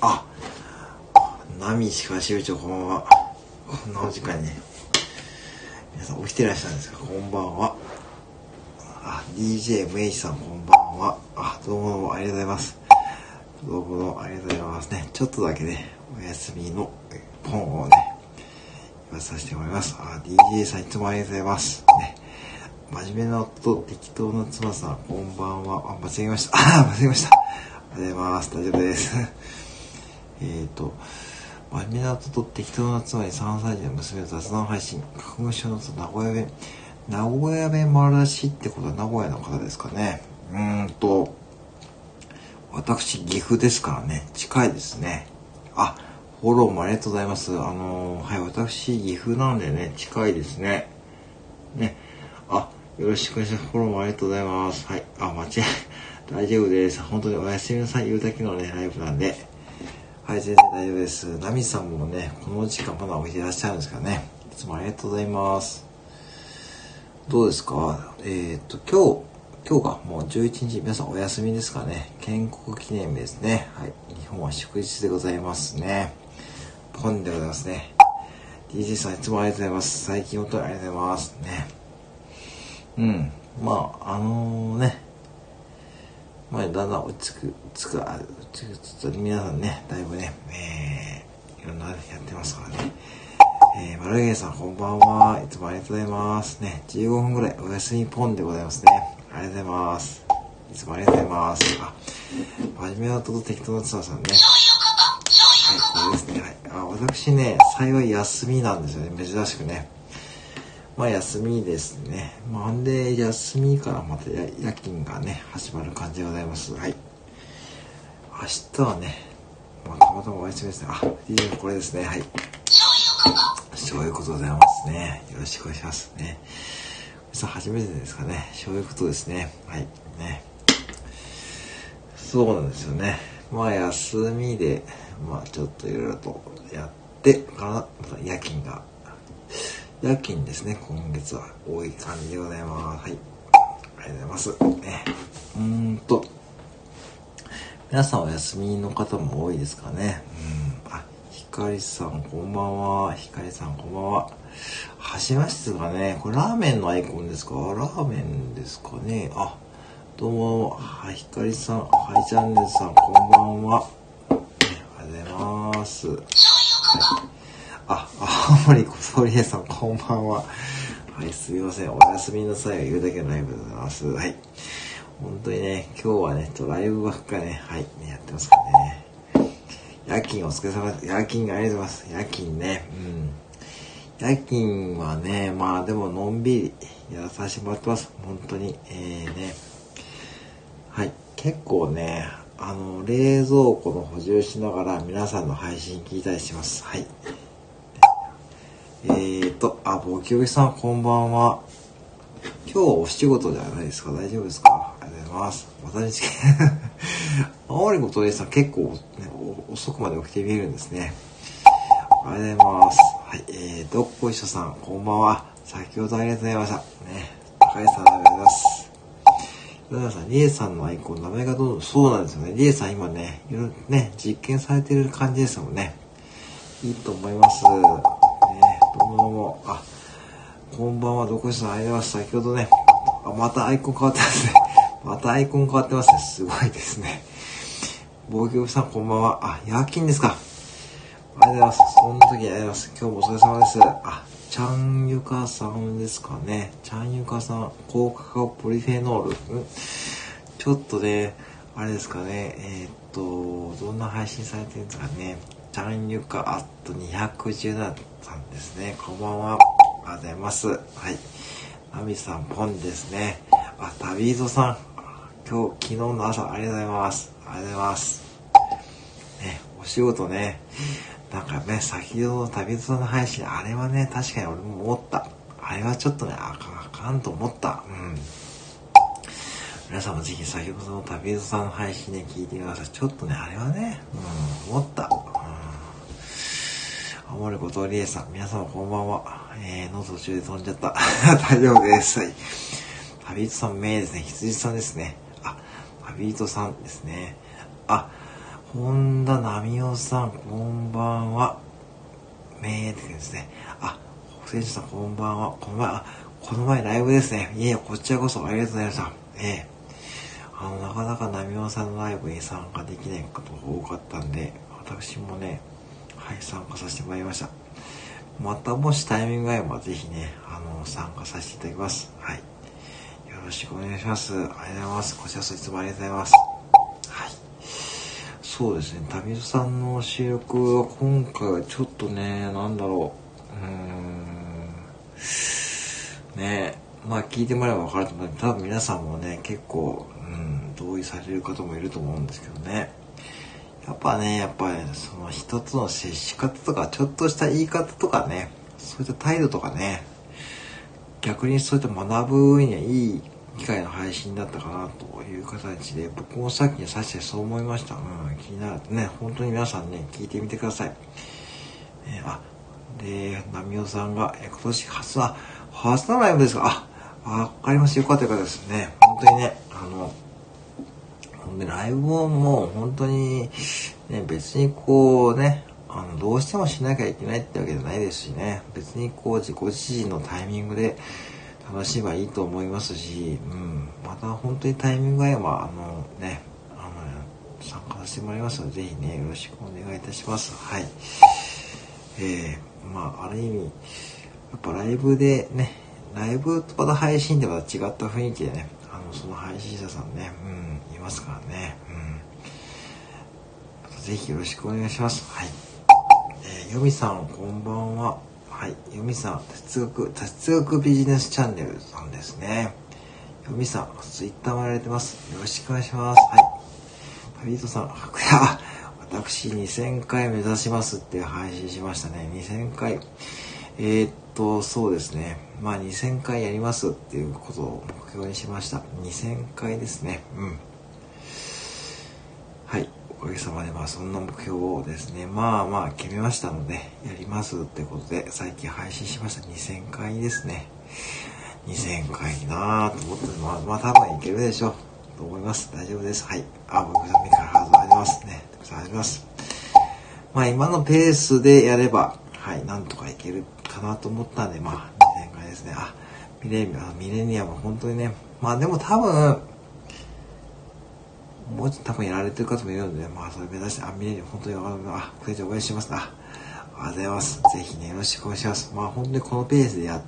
[0.00, 0.24] あ、
[1.60, 3.06] 波石川支部長こんばんは。
[3.66, 4.56] こんなお時間にね。
[5.92, 6.98] 皆さん起きてらっしゃるんですか？
[7.00, 7.76] こんばんは。
[9.04, 11.18] あ、DJ メイさんこんばんは。
[11.36, 12.78] あ、どうもどうもありがとうございます。
[13.66, 15.10] どうもどうもありがとうございますね。
[15.12, 15.97] ちょっとだけね、
[16.28, 17.92] 休みのえポンをね、
[19.10, 19.96] 言わさせてもらいます。
[19.98, 21.84] あ、DJ さんいつもありがとうございます。
[22.00, 22.14] ね。
[22.92, 25.92] 真面目な夫と適当な妻さん、こんばんは。
[25.92, 26.58] あ、間違えました。
[26.60, 27.30] あ、間違えました。
[27.30, 27.40] あ
[27.96, 28.50] りがとうございます。
[28.54, 29.16] 大丈夫です。
[30.42, 30.92] えっと、
[31.72, 36.52] 真面目な夫と適当な妻に3歳児の娘の雑談配信、花粉症の名古屋弁。
[37.08, 40.20] 名古屋弁丸出しってことは名古屋の方ですかね。
[40.52, 41.32] うーんと、
[42.70, 45.26] 私、岐阜ですからね、近いですね。
[45.74, 45.96] あ、
[46.40, 47.50] フォローもありがとうございます。
[47.50, 50.88] あのーはい、私、岐阜なんでね、近いですね。
[51.74, 51.96] ね。
[52.48, 53.66] あ、よろしくお願いします。
[53.66, 54.86] フォローもありがとうございます。
[54.86, 55.02] はい。
[55.18, 55.62] あ、間違え、
[56.32, 57.00] 大丈夫です。
[57.02, 59.34] 本当におやすみなさい言うだけのね、ライブなんで。
[60.22, 61.24] はい、全然大丈夫です。
[61.38, 64.28] ナミさんもね、この時間まだ起きていらっしゃるんですからね。
[64.52, 65.84] いつもありがとうございます。
[67.28, 68.14] どうですか？
[68.22, 72.12] えーっと、今日、今日がもう11日、皆さんお休みですかね。
[72.20, 73.68] 建国記念日ですね。
[73.74, 73.92] はい。
[74.14, 76.12] 日本は祝日でございますね。
[77.00, 77.94] ポンでございますね。
[78.70, 80.04] DJ さんいつもありがとうございます。
[80.04, 81.36] 最近お便りありがとうございます。
[81.42, 81.66] ね。
[82.98, 83.32] うん。
[83.62, 84.98] まあ、あのね、
[86.50, 92.92] まあ、だんだん落ち着く、つく、あ、落ち着くつつ、皆さんね、だいぶね、えー、いろんなやってますからね。
[93.76, 95.40] えー、マルゲンさんこんばんは。
[95.40, 96.60] いつもありがとうございます。
[96.60, 98.92] ね、15分ぐらいお休みポンでございますね。
[99.32, 100.26] ありがとうございます。
[100.72, 101.78] いつもありがとうございます。
[101.80, 101.94] あ、
[102.80, 104.34] 真面目なとと適当なツアーさんね。
[107.00, 109.24] 私ね、幸い休みなんですよね。
[109.24, 109.88] 珍しくね。
[110.96, 112.32] まあ休みですね。
[112.50, 116.74] まあんで休みからまた夜勤がね、始まる感じでございます。
[116.74, 116.96] はい。
[118.42, 119.14] 明日はね、
[119.86, 120.88] まあたまたまお休みですね。
[120.90, 120.94] あ、
[121.28, 122.02] DJ これですね。
[122.02, 122.24] はい。
[123.76, 125.22] そういうことでございますね。
[125.32, 126.40] よろしくお願いしますね。
[127.32, 128.50] さあ初めてですかね。
[128.54, 129.52] そういうことですね。
[129.68, 129.86] はい。
[130.18, 130.42] ね。
[132.16, 133.37] そうなんですよね。
[133.50, 134.82] まあ休みで、
[135.28, 136.40] まあちょっといろいろと
[136.72, 138.82] やってから、また夜勤が
[140.02, 143.08] 夜勤ですね、今月は多い感じでございます。
[143.08, 143.18] はい。
[143.98, 144.50] ありがとうございます。
[144.80, 145.04] ね。
[145.56, 146.24] うーんと、
[147.90, 150.22] 皆さんお休みの方も多いですかね。
[150.86, 150.92] うん。
[150.92, 153.14] あ、ひかりさんこんばんは。
[153.14, 154.30] ひかりさんこんばんは。
[154.98, 156.18] はじめましてですかね。
[156.20, 157.54] これラーメンのアイコンですか？
[157.54, 159.32] ラーメンですかね。
[159.34, 159.56] あ、
[160.18, 163.88] どうも、はい、ひかりさん、はい、チャンネルさんこんばんは。
[164.28, 164.36] ね、
[164.98, 166.08] ありがとうございます。
[166.08, 166.18] はい
[167.86, 168.08] あ、
[168.66, 170.44] 青森小鳥屋さん、こんばんは。
[171.12, 171.92] はい、すみません。
[171.92, 174.06] おやすみなさい言うだけのライブでございます。
[174.08, 174.34] はい。
[175.22, 179.04] 本当にね、今日はね、ちょっとライブばっかね、はい、ね、やってますからね。
[180.08, 181.06] 夜勤お疲れ様です。
[181.06, 182.06] 夜勤ありがとうございます。
[182.10, 182.90] 夜勤ね、
[184.18, 184.28] うん。
[184.28, 186.72] 夜勤はね、まあでものんび
[187.10, 188.10] りやらさせてもらってます。
[188.24, 188.76] 本当に。
[188.90, 189.67] えー、ね。
[190.98, 191.12] はい。
[191.36, 192.26] 結構ね、
[192.58, 193.50] あの、冷蔵
[193.80, 196.82] 庫の補充しながら皆さんの配信聞いたりします。
[196.82, 197.06] はい。
[199.06, 201.60] えーと、あ、ボキオキさん、こんばんは。
[202.66, 204.92] 今日はお仕事じゃないですか大丈夫ですか？
[205.00, 205.68] ありがとうございます。
[205.84, 206.22] 私、
[207.68, 208.98] 青森の鳥さん結構、ね、
[209.68, 211.14] お遅くまで起きてみえるんですね。
[212.26, 212.98] ありがとうございます。
[213.24, 215.44] はい、えー、どっこいしょさん、こんばんは。
[215.64, 216.76] 先ほどありがとうございました。
[216.76, 216.82] ね、
[217.60, 218.77] 高橋さん、ありがとうございます。
[219.90, 222.52] ヨナさん、リエさんのアイコン、名前がどんどん、そうなんですよね。
[222.54, 225.94] リエさん今ね、いろいろね、実験されてる感じですもんね。
[226.84, 227.64] いいと思います。
[227.64, 227.78] ね、ど
[229.06, 229.62] うもどうも。
[229.66, 229.82] あ、
[230.76, 232.10] こんばんは、どこしさん、ありがとうございます。
[232.10, 232.68] 先ほどね、
[233.24, 234.52] あ、またアイコン変わってますね。
[235.04, 236.18] またアイコン変わってますね。
[236.18, 237.22] すごいですね。
[238.28, 239.38] 防御さん、こんばんは。
[239.40, 240.36] あ、夜勤ですか。
[241.40, 241.78] ありがとうございます。
[241.94, 242.90] その時にありがとうございます。
[242.90, 243.80] 今日もお疲れ様です。
[243.80, 246.72] あ、ちゃんゆかさんですかね。
[246.82, 249.60] ちゃんゆかさん、高カカオポリフェノール。
[249.60, 249.66] ん
[250.58, 251.34] ちょっとね、
[251.76, 252.54] あれですかね。
[252.58, 255.36] えーっと、どんな配信されてるんですかね。
[255.70, 258.96] ちゃんゆかアット217さんですね。
[258.98, 259.52] こんばんは。
[259.52, 260.68] ありがとうございます。
[260.68, 260.78] はい。
[261.94, 263.42] ナミさん、ポンですね。
[263.78, 264.78] あ、旅人さん。
[265.46, 267.34] 今日、昨日の朝、ありがとうございます。
[267.46, 268.22] ありがとうございます。
[269.42, 270.60] ね、お仕事ね。
[271.32, 275.28] なんかね、先ほどの旅人の配信、あれはね、確かに俺も思った。
[275.60, 277.84] あれはちょっとね、あかん、あかんと思った。
[277.86, 278.14] うん。
[279.90, 282.88] 皆さんもぜひ先ほどの旅人さんの配信で聞いてください。
[282.88, 284.00] ちょっとね、あれはね、
[284.68, 285.10] うん、思った。
[287.30, 287.40] うん。
[287.40, 289.48] 後藤理恵さん、皆様こんばんは。
[289.60, 290.94] えー、の途中で飛んじゃった。
[291.50, 292.20] 大丈夫です。
[292.20, 292.32] はい。
[293.26, 294.20] 旅人さん、名ですね。
[294.20, 295.16] 羊さんですね。
[295.44, 295.56] あ、
[296.06, 297.36] 旅人さんですね。
[297.86, 298.08] あ、
[298.74, 301.58] 本田奈美夫さん、こんばんは。
[302.60, 303.48] 名ってですね。
[303.80, 303.98] あ、
[304.42, 305.56] 北選手さん、こんばんは。
[305.58, 306.04] この前、あ、
[306.42, 307.50] この前ライブですね。
[307.56, 309.12] いえ、こちらこそありがとうございました。
[309.38, 309.66] ええ、
[310.54, 314.52] あの、なかなか奈美夫さんのライブに参加できないことが多かったんで、
[314.84, 315.62] 私もね、
[316.16, 317.48] はい、参加させてもらいました。
[318.38, 322.12] またもしタイミングが合えばぜひね、あの、参加させていただきます。
[322.20, 322.36] はい。
[322.36, 322.42] よ
[323.42, 324.34] ろしくお願いします。
[324.34, 325.16] ありがとうございます。
[325.16, 326.47] こちらこそいつもありがとうございます。
[328.58, 333.12] そうですね、旅人さんの収録は今回はちょっとね、なんだろ
[333.52, 333.64] う。
[333.64, 333.70] うー
[336.34, 336.42] ん。
[336.42, 336.74] ね
[337.08, 342.90] まあ聞いてもらえば分かると思う多分皆さんもね、結構、うん、同意される方もいると思うんですけどね。
[343.86, 350.02] やっぱね、やっぱりその人との接し方とか、ちょっとした言い方とかね、そういった態度とかね、
[351.20, 353.22] 逆にそういった学ぶにはいい
[353.58, 357.96] 機会の配信だったかなという形で、僕もさっきにさしてそう思いました。
[357.96, 360.92] うん、気になるね、本当に皆さんね、聞いてみてください。
[362.06, 362.40] えー、あ、
[363.02, 365.36] で、ナミオさんが、え今年初は、
[365.72, 366.86] 初のライブですか？
[367.24, 367.98] あ、わかります。
[367.98, 368.94] よかったかったですね。
[369.00, 373.50] 本当にね、あの、で、ライブももう本当に、
[374.08, 380.96] ね、別にこうね、あの、どうしてもしなきゃいけないってわけじゃないですしね、別にこう自己自身のタイミングで
[381.72, 386.40] 楽しめばいいと思いますし、うん、また本当にタイミングが合えば、あのね、
[386.78, 386.90] あの、
[387.62, 390.54] 参加させてもらいますので、ぜひね、よろしくお願いいたします。
[390.56, 390.84] はい。
[392.18, 393.70] えー、まあ、ある意味、や
[394.56, 395.72] っぱライブでね、
[396.14, 400.32] ライブとまた配信でまた違った雰囲気でね、あの、その配信者さんね、
[400.90, 401.76] うん、いますからね。
[403.90, 404.02] うん。
[404.02, 405.30] ぜひよろしくお願いします。
[405.30, 405.48] はい。
[406.44, 408.27] えー、よみさん、こんばんは。
[408.58, 408.70] はい。
[408.96, 412.74] よみさん、哲学、哲学ビジネスチャンネルさんですね。
[413.48, 415.32] よみさん、ツイッターもやられてます。
[415.32, 416.18] よろしくお願いします。
[416.18, 417.38] はい。
[417.38, 417.88] パリートさん、
[419.12, 422.28] 私2000回目指しますって配信しましたね。
[422.34, 422.98] 2000回。
[423.78, 425.38] えー、っと、そうですね。
[425.62, 428.78] まあ2000回やりますっていうことを目標にしました。
[429.04, 430.24] 2000回ですね。
[430.36, 430.67] うん。
[433.20, 436.80] おかげさまで、まあ、そんな目標をですね、まあまあ、決めましたので、や
[437.18, 439.48] りますってことで、最近配信しました。
[439.48, 440.68] 2000回ですね。
[441.66, 444.74] 2000回なぁと思って、まあ、まあ、多分いけるでしょう。
[445.18, 445.68] と思います。
[445.74, 446.24] 大丈夫です。
[446.28, 446.44] はい。
[446.68, 448.40] あ、僕さん、ミカハードありますね。
[448.52, 449.26] たくさんあります。
[450.32, 455.04] まあ、今のペースでやれば、はい、なんとかいけるかなと思ったんで、まあ、
[455.34, 455.74] 2000回ですね。
[455.76, 455.92] あ、
[456.40, 459.40] ミレニアム、ミレニアム、本当にね、まあでも多分、
[461.58, 464.56] もうちょっと多分やられてる方もいるので、まあ、それ目指して、あ、見れる、本当に、
[464.86, 465.92] あ、くれて応援します。
[465.92, 467.42] あ、ありがとうございます。
[467.42, 468.72] ぜひね、よろしくお願いします。
[468.72, 470.02] まあ、本当にこのペースでやっ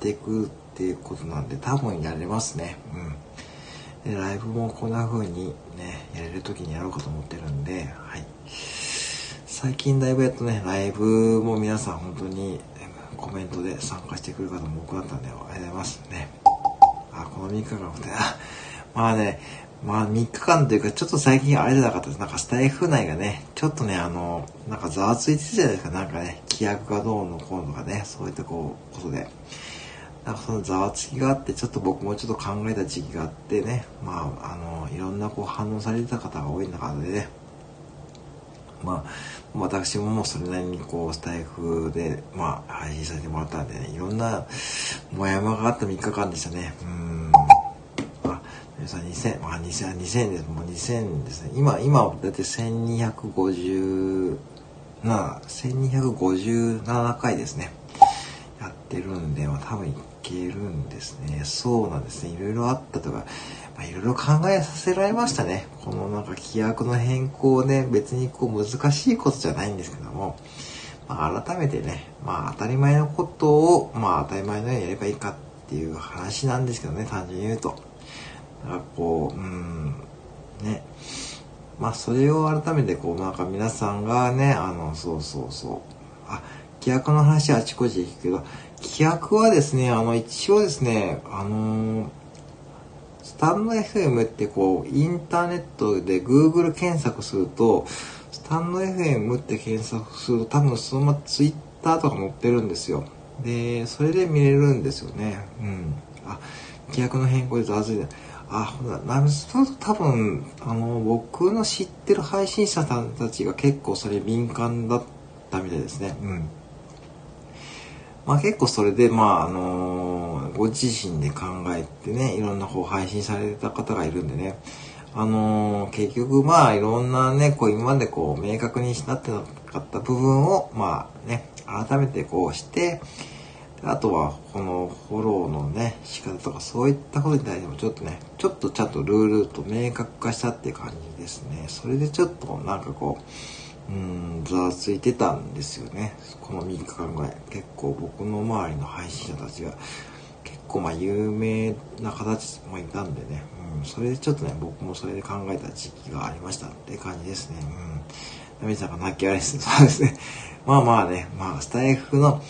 [0.00, 2.78] ていくっていうことなんで、多分やれますね。
[4.06, 4.12] うん。
[4.14, 8.24] で、ライブもこんな風にね、やれる時にやろうかと思ってるんで、はい。
[9.44, 12.60] 最近だいぶやっとね、ライブも皆さん本当に
[13.18, 16.28] コメントで参加してくる方も多くなったんで、ありがとうございますね。
[17.12, 18.38] あ、この3日間もね、あ、
[18.94, 19.40] まあね、
[19.84, 22.18] まあ3日間というか、ちょっと最近あれじゃなかったです。
[22.18, 25.90] なんかスタイフ内がね、ちょっとね、あの、なんかざわついてたじゃないですか。
[25.90, 29.28] なんかね、規約がどうのこうのとかね、そういったこう、ことで。
[30.24, 37.28] なんかそのざわつきがあって、ちょっと僕もちょっと考えた時期があってね、まあ、あの、いろんなこう反応されてた方が多い中でね、
[38.82, 39.10] まあ、
[39.54, 44.46] 私ももうそれなりにこう、スタイフで、まあ、配信させてもらったんでね、いろんな、
[45.12, 46.72] もやまがあった3日間でしたね。
[46.82, 47.23] うん。
[48.84, 50.46] 皆さん2000、まあ2000、2000です。
[50.46, 51.52] もう2000ですね。
[51.54, 54.36] 今、今、だって1250、
[55.02, 57.72] な、1257回ですね。
[58.60, 61.40] やってるんで、まあ多分いけるんですね。
[61.44, 62.30] そうなんですね。
[62.32, 63.24] いろいろあったとか、
[63.74, 65.66] まあいろいろ考えさせられましたね。
[65.82, 70.36] このなんか規約の変更ね、別にこう難しいことじゃないんですけども、
[71.08, 75.34] まあ改めてね、まあ当たり前のことを、まあ当たり前のようにやればいいかっ
[75.70, 77.93] ていう話なんですけどね、単純に言うと。
[78.64, 79.94] なんかこう、うん、
[80.62, 80.82] ね。
[81.78, 85.80] まあ、それを改めてこう、なんか皆さんがね、あの、そうそうそう。
[86.28, 86.40] あ、
[86.80, 88.44] 規約の話はあちこちで聞くけど、
[88.82, 92.08] 規約はですね、あの、一応ですね、あのー、
[93.22, 97.86] スタンド FM ってこう、インターネットで Google 検索すると、
[98.30, 103.04] スタンド FM って検索すると多分そのまま Twitter とか載ってるんですよ。
[103.42, 105.38] で、それで見れるんですよね。
[105.60, 105.94] うん。
[106.26, 106.38] あ、
[106.88, 108.06] 規約の変更でざわついて。
[108.56, 115.02] あ、ほら、ナミスと多分、あの、僕の知ってる配信者さんたちが結構それ敏感だっ
[115.50, 116.16] たみたいですね。
[116.22, 116.48] うん。
[118.26, 124.56] まあ結構それで、まああのーご自身で考えてね、いろんなこう配信されてた方がいるんでね、
[125.14, 129.42] あのー結局まあいろんなね、こう今までこう明確になってな
[129.72, 133.00] かった部分を、まあね、改めてこうして、
[133.86, 141.66] あとはこのフォローのね、仕方とかそういったことに対してもちょっとね、ちょっとちゃんとルールと明確化したって感じですね。
[141.68, 143.18] それでちょっとなんかこ
[143.88, 146.16] う、うん、ざわついてたんですよね。
[146.40, 147.36] この3日間ぐらい。
[147.50, 149.76] 結構僕の周りの配信者たちが、
[150.42, 153.42] 結構まあ有名な方たちもいたんでね、
[153.78, 157.58] うん、それでちょっとね、僕もそれで考えた時期がありましたって感じですね。
[157.60, 157.64] う
[158.62, 158.64] ん。
[158.64, 159.58] ナミさんが泣き笑いです。
[159.58, 160.16] そうですね。
[160.64, 162.42] まあまあね、まあスタイフの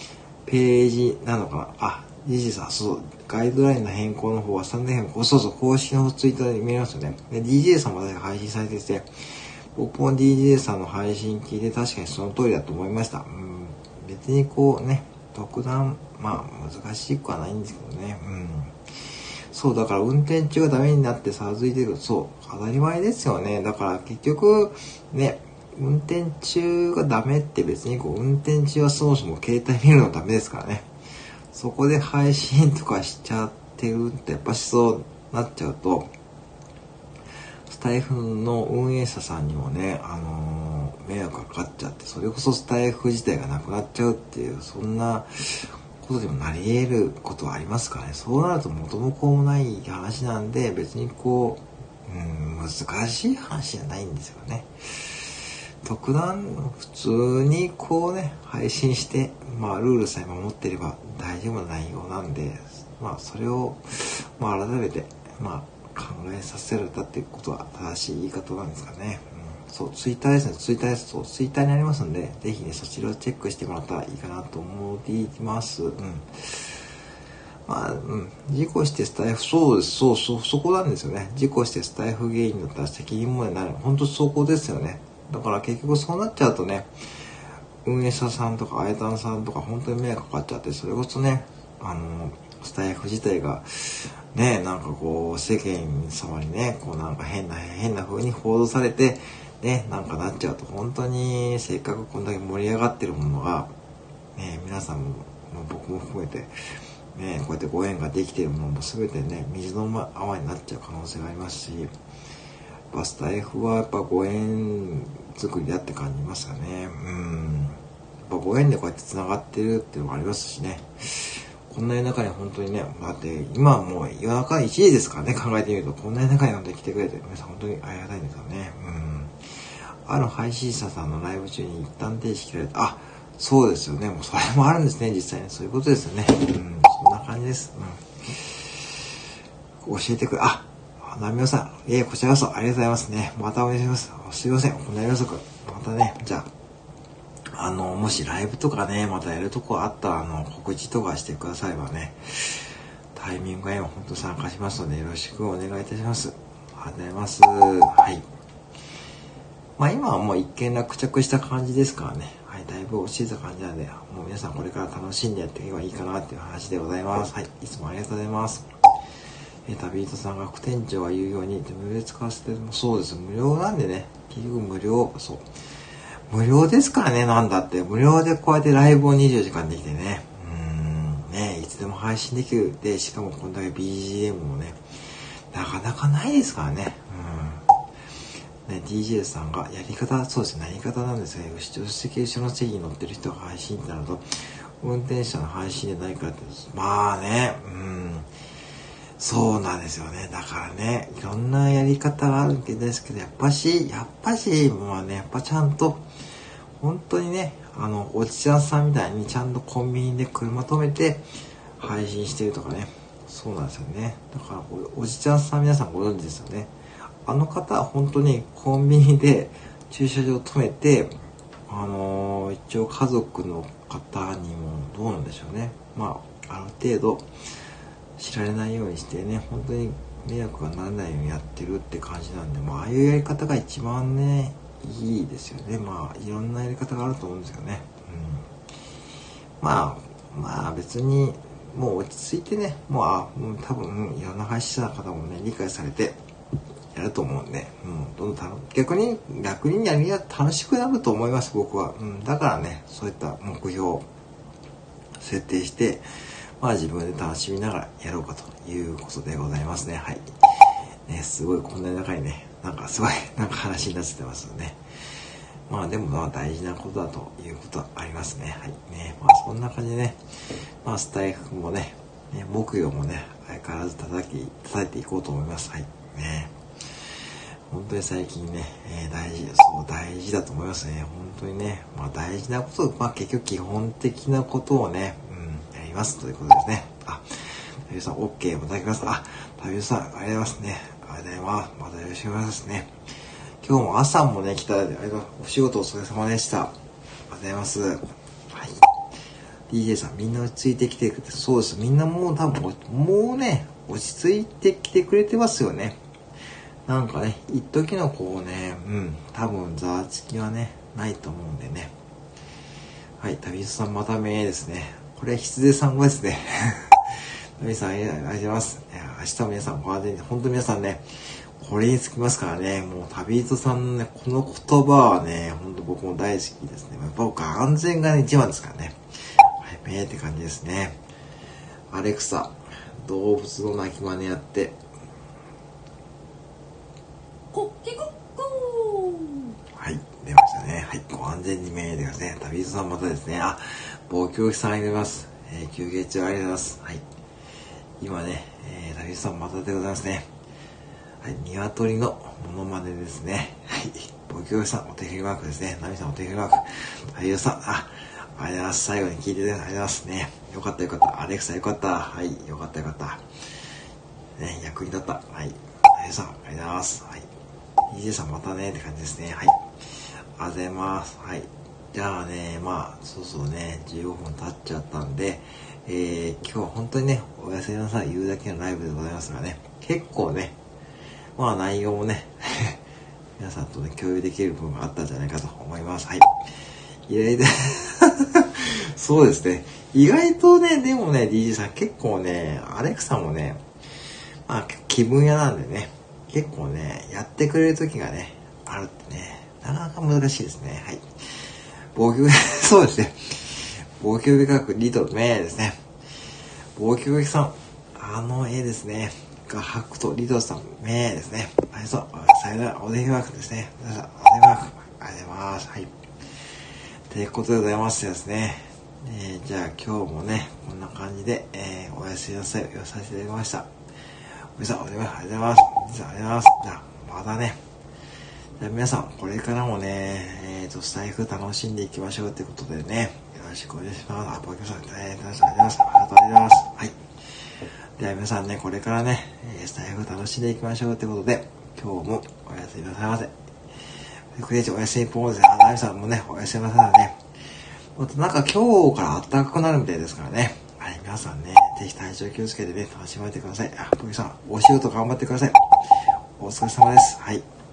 [0.47, 1.69] ページなのかな。
[1.79, 7.17] あ、DJ さん、そう、ガイドラインの変更の方は3年変更、そうそう、公式のツイッターで見えますよね。
[7.31, 9.03] で、DJ さんも配信されてて、
[9.77, 13.19] 僕も DJ さんの配信聞いて確かにその通りだと思いました。
[13.19, 13.67] うん、
[14.09, 15.03] 別にこうね、
[15.35, 18.19] 特段、まあ難しくはないんですけどね。
[18.25, 18.49] うん。
[19.53, 21.97] そう、だから運転中がダメになってさづいてる。
[21.97, 23.63] そう、当たり前ですよね。
[23.63, 24.73] だから結局、
[25.13, 25.41] ね、
[25.78, 30.83] 運転中がダメって別にこう、運転中はそもそも携帯見るのダメですからね。
[31.52, 36.09] そこで配信とかしちゃってるってやっぱしそうなっちゃうと、
[37.71, 40.64] スタイフの運営者さんにもね、あのー
[41.09, 45.25] 迷惑がかかっちゃって、それこそスタイフ自体がなくなっちゃうっていう、そんな
[46.02, 48.14] ことでもなり得ることはありますからね。
[48.14, 51.59] そうなると元も子もない話なんで、別にこ
[52.09, 54.64] う、うん、難しい話じゃないんですよね。
[55.85, 56.43] 特段
[56.79, 57.11] 普通
[57.45, 62.53] にこうね、配信して、まあルールさえ守ってれば大丈夫な内容なんで、
[63.00, 63.76] まあそれを、
[64.41, 65.05] まあ改めて、
[65.41, 65.64] ま
[65.97, 69.21] あ考えさせられたっていうことは正しい言い方なんですかね。
[69.67, 71.09] うん、そう、ツイッターですね、ツイッターです。
[71.09, 75.85] そう、ツイッターにありますんで、ぜひね、そちらをチェックしてもらったらいいかなと思っています。
[75.85, 75.93] うん。
[77.67, 78.29] まあ、うん。
[78.50, 81.31] 事故してスタイフ、そうです、そう、そう、そこなんですよね。
[81.37, 83.73] 事故してスタイフ原因だったら責任問題になる。
[83.83, 85.00] 本当そこですよね。
[85.31, 86.87] だから結局そうなっちゃうとね、
[87.87, 91.45] 運営者さんとか、あやたんさんとか本当に迷惑かかっちゃって、それこそね、
[91.81, 92.31] あの、
[92.62, 93.62] スタイフ自体が、
[94.35, 99.19] ね、なんかこう、世間様にね、こうなんか変な、変な風に報道されて、
[99.62, 103.69] ね、なんかなっちゃうと、本当にせっかくこんだけ盛り上がってるものが、
[104.37, 105.14] ね、皆さんも、
[105.69, 106.47] 僕も含めて、
[107.16, 111.88] ね、こうやってご縁ができてるものも全てね、水の泡になっちゃう可能性がありますし、
[112.95, 115.03] ぱスタイフはやっぱご縁
[115.37, 116.89] 作りだって感じますかね。
[117.05, 117.69] うん。
[118.21, 120.81] やっぱご縁でこうやって繋がってるっていうのもありますしね。
[121.75, 128.73] こんな夜中に本当にね、だって今はもう夜中1時ですからね、考えてみると、こんな夜中に本当に来てくれて、皆さん本当にありがたいんですよね。
[128.87, 129.27] うん。
[130.07, 132.83] ある配信者さんのライブ中に一旦停止切られた。
[132.83, 132.99] あ、
[133.39, 134.09] そうですよね。
[134.09, 135.51] もうそれもあるんですね、実際に。
[135.51, 136.25] そういうことですよね。
[136.29, 136.81] うん。
[137.03, 137.73] そんな感じです。
[139.87, 139.97] うん。
[139.97, 140.65] 教えてくれ、あ、
[141.21, 141.90] ナミオさん。
[141.90, 143.33] いえ、こちらこそありがとうございますね。
[143.38, 144.12] またお願いします。
[144.33, 144.73] すいません。
[144.73, 145.38] こんな夜遅く。
[145.66, 146.44] またね、じゃ
[147.56, 152.14] あ、あの、もしライブとかね、またやるとこあったら、あの、告知とかしてくださればね、
[153.14, 156.35] タイミングが今本当参加しますので、よろしくお願いいたします。
[156.76, 157.42] ありがとうございます。
[157.42, 158.23] はい。
[159.78, 162.33] まあ今はもう一見落着した感じですからね。
[162.47, 167.35] はい、だいぶ落ち着いた感じなんで、もう皆さんこれから楽しんでやっていけばいいかなっていう話でございます。
[167.35, 168.74] はい、いつもありがとうございます。
[169.68, 173.14] えー、旅人さんが副店長が言うように、無料で使わせてもそうです。
[173.14, 175.38] 無料なんでね、結局無料、そう。
[176.33, 177.83] 無料ですからね、なんだって。
[177.83, 180.25] 無料でこうやってライブを24時間できてね。
[180.49, 182.75] うん、ね、いつでも配信できる。
[182.83, 184.75] で、しかもこんだけ BGM もね、
[185.54, 186.94] なかなかないですからね。
[188.68, 188.75] うん。
[188.75, 194.18] ね、DJ さんが、やり方、そうですね、やり方なんですが、助手席、後ろの席に乗ってる人が配信ってなると、
[194.83, 196.42] 運転者の配信でないからって、
[196.75, 198.21] まあね、うん。
[199.18, 200.28] そうなんですよね。
[200.30, 205.99] だからね、いろんなやり方があるんですけど、やっぱし、やっぱし、まあね、やっぱちゃんと、
[206.83, 211.18] 本当にね、あの、おじちゃんさんみたいにちゃんとコンビニで車止めて
[211.78, 212.87] 配信してるとかね。
[213.26, 214.14] そうなんですよね。
[214.33, 214.62] だから
[214.97, 216.66] お、おじちゃんさん皆さんご存知ですよね。
[217.26, 219.49] あの方は本当にコンビニで
[219.90, 221.09] 駐車場止めて、
[221.71, 225.71] あのー一応家族の方にもどうなんでしょうね。
[225.97, 227.25] まあ、ある程度、
[228.25, 229.90] 知られないようにしてね、本当に
[230.26, 234.54] 迷惑がならないようにやってるって感じなんで、まあ、ああいうやり方が一番ね、
[235.00, 235.78] いいですよね。
[235.78, 237.83] まあ、いろんなやり方があると思うんですよね。
[239.61, 239.66] うん。
[239.66, 241.35] まあ、まあ別に、
[241.76, 246.14] もう落ち着いてね、もう、あ、もう多分、いろんな配信者の方もね、理解されて、
[246.97, 251.95] やると思うんで、うん、どんどん逆に、逆にやりが楽しくなると思います、僕は。
[252.00, 254.00] うん、だからね、そういった目標、
[255.21, 256.00] 設定して、
[256.61, 259.96] まあ自分で楽しみながらやろうかということでございますね。
[259.96, 260.18] はい。
[261.08, 264.75] ね、すごいこんなに長いね、なんかすごい なんか話になってますよね。
[265.70, 268.56] まあでもまあ大事なことだということはありますね。
[268.58, 268.68] はい。
[268.96, 270.14] ね、まあそんな感じでね、
[270.84, 271.94] まあスタイフもね、
[272.32, 275.70] ね木曜もね、相変わらず叩き、叩いていこうと思います。
[275.70, 275.82] はい。
[276.16, 276.49] ね。
[277.70, 281.02] 本当に最近ね、えー、大事、そう、大事だと思いますね。
[281.02, 281.08] 本
[281.40, 285.16] 当にね、まあ大事なこと、まあ結局基本的なことをね、
[285.95, 286.85] ますということですね。
[287.07, 287.21] あ、
[287.89, 289.03] 旅さん OK もいただきます。
[289.07, 289.25] あ、
[289.63, 290.77] 旅さん、ありがとうございますね。
[291.03, 291.71] ありがとうございます。
[291.81, 292.89] またよろしくお願いしますね。
[293.67, 294.89] 今日も朝もね、来た、あれ
[295.43, 296.63] お仕事お疲れ様でした。
[296.63, 297.81] ありがとうございます。
[297.81, 297.99] はい。
[299.73, 301.77] DJ さん、みんな落ち着いてきてくれて、そうです。
[301.79, 305.97] みんなもう多分、もうね、落ち着いてきてくれてますよね。
[306.87, 311.91] なんかね、一時のこうね、うん、多分ざわつきはね、ないと思うんでね。
[313.21, 315.03] はい、旅人さんまためですね。
[315.18, 316.38] これ、羊さん語ですね。
[317.62, 318.80] 旅さん、ありがとうございます。
[319.21, 321.00] 明日も皆さん、ご安全に、本当皆さんね、
[321.71, 326.99] これにつきますからね、もう旅人さんのね、この言葉はね、ほんと僕も大好きですね。
[327.00, 328.92] やっぱ僕安全がね、一番ですからね。
[329.38, 330.94] はい、めーって感じですね。
[331.90, 332.50] アレクサ、
[333.06, 334.73] 動物の鳴き真似やって、
[337.52, 338.06] コッキコッ
[338.37, 340.87] コーはい、出ましたね。
[340.88, 342.38] はい、ご安全にめーてください。
[342.40, 343.59] 旅人さんまたですね、あ、
[344.08, 345.28] 防教師さんありがとうございます。
[345.52, 346.82] えー、休憩中ありがとうございます。
[346.84, 347.00] はい。
[348.02, 350.25] 今ね、えー、旅人さんまたでございますね。
[351.23, 353.56] はい、鶏のモノマネですね。
[353.66, 353.90] はい。
[354.28, 355.78] ボキョさん、お手振りマークですね。
[355.80, 356.54] ナミさん、お手振りマーク。
[357.14, 357.88] はい、さん、あ、
[358.38, 358.84] ありがとうございます。
[358.84, 360.30] 最後に聞いていただきありがとうございますね。
[360.54, 361.23] よかったよかった。
[361.23, 361.99] アレクサよかった。
[361.99, 363.18] はい、よかったよかった。
[364.44, 365.14] ね、役に立った。
[365.14, 365.54] はい。
[366.02, 367.04] あゆさん、ありがとうございます。
[367.04, 367.23] はい。
[367.96, 369.32] DJ さんまたねって感じですね。
[369.32, 369.49] はい。
[369.49, 371.18] ありがとうございます。
[371.23, 371.63] はい。
[371.95, 375.39] じゃあね、まあ、そうそうね、15分経っちゃったんで、
[375.87, 380.52] えー、今日は本当にね、おやすみなさい言うだけのライブでございますがね、結構ね、
[381.39, 382.26] まあ内容もね
[383.39, 386.09] 皆さんとね、共有できる部分があったんじゃないかと思います。
[386.09, 386.21] はい。
[387.09, 387.45] 意外で
[388.99, 389.65] そうですね。
[389.95, 393.54] 意外とね、でもね、DJ さん結構ね、アレクサもね、
[394.49, 395.91] まあ気分屋なんでね、
[396.26, 398.33] 結構ね、やってくれる時がね、
[398.65, 400.83] あるってね、なかなか難しいですね。
[400.85, 400.99] はい。
[401.97, 403.15] 防御、そうですね。
[404.02, 405.75] 防御美学リトルメですね。
[406.78, 407.54] 防御美さん、
[408.00, 409.13] あの絵ですね。
[409.49, 411.50] 画伯とリトさん、めですね。
[411.71, 412.07] はい、そう。
[412.43, 413.71] さよなら、おでんワークですね。
[413.80, 414.85] おでんワーク。
[415.00, 415.69] ありがとうございます。
[415.69, 415.87] はい。
[417.11, 418.57] ということでございましてですね。
[419.07, 423.67] えー、じゃあ今日もね、こんな感じで、えー、おやすみなさいを言わさせていただきました。
[424.59, 425.61] おじさん、おでんワーク、ありがとうございます。
[425.91, 426.49] おじさん、ありがとうございます。
[426.65, 426.83] じゃあ、
[427.15, 427.64] またね。
[428.60, 434.38] 皆さん、これからもね、えっ、ー、と、スタイフ楽しんでいきましょうということでね、よろしくお願いします。
[434.38, 435.78] あ、ポケさん、えー、ありがとうございます。
[435.82, 436.56] ありがとうございます。
[436.76, 436.90] はい。
[438.00, 439.21] では皆さんね、これからね、
[439.67, 441.47] スタイフ楽しんでいきましょうということで、
[441.82, 443.28] 今日もおやすみなさいませ。
[444.40, 447.14] クレイチおやすみポーズで、あ、ナミさんもね、おやすみなさいませね。
[447.99, 450.56] またなんか今日から暖かくなるみたいですからね。
[450.78, 453.73] はい、皆さんね、ぜひ体調気をつけてね、楽しまれてください。
[453.76, 455.52] あ、ポキさん、お仕事頑張ってください。
[456.40, 457.21] お疲れ様です。
[457.21, 457.64] はい。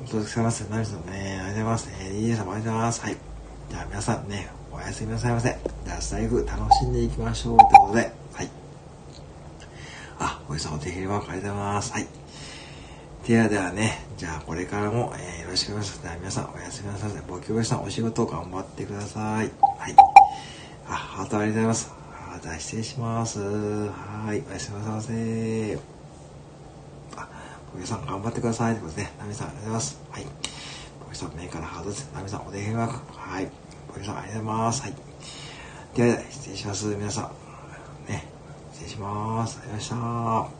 [0.00, 0.70] お疲れ様です。
[0.70, 1.90] ナミさんね、ありがとうございます。
[2.00, 3.00] えー、DJ さんもありがとうございます。
[3.02, 3.16] はい。
[3.68, 5.58] じゃあ皆さんね、おやすみなさいませ。
[5.84, 8.48] じゃあスタイフ楽しんでいきましょうということで、はい。
[10.18, 11.92] あ、おじさんお手切りマークありがとうございます。
[11.92, 12.06] はい。
[13.28, 16.02] ではではね、じゃあこれからも、えー、よろしくお願いします。
[16.02, 17.28] では皆さんおやすみなさいませ。
[17.28, 19.22] ご協力さんお仕事頑張ってください。
[19.36, 19.50] はい。
[20.88, 21.92] あ、ハートありがとうございます。
[22.36, 23.38] あ、じゃあ失礼します。
[23.38, 24.42] はい。
[24.48, 25.99] おやすみなさいませ。
[27.70, 28.74] あ、ご協さん頑張ってください。
[28.74, 30.00] ということでね、ナミさんありがとうございます。
[30.10, 30.24] はい。
[30.24, 32.10] ご協さん目からハートです。
[32.14, 32.86] ナミさんお電話。
[32.86, 33.50] はい。
[33.88, 34.82] ご協さんありがとうございます。
[34.82, 34.94] はい。
[35.94, 36.86] では失礼します。
[36.86, 37.32] 皆さ
[38.08, 38.10] ん。
[38.10, 38.26] ね。
[38.72, 39.58] 失礼します。
[39.62, 40.59] ありがとうございました。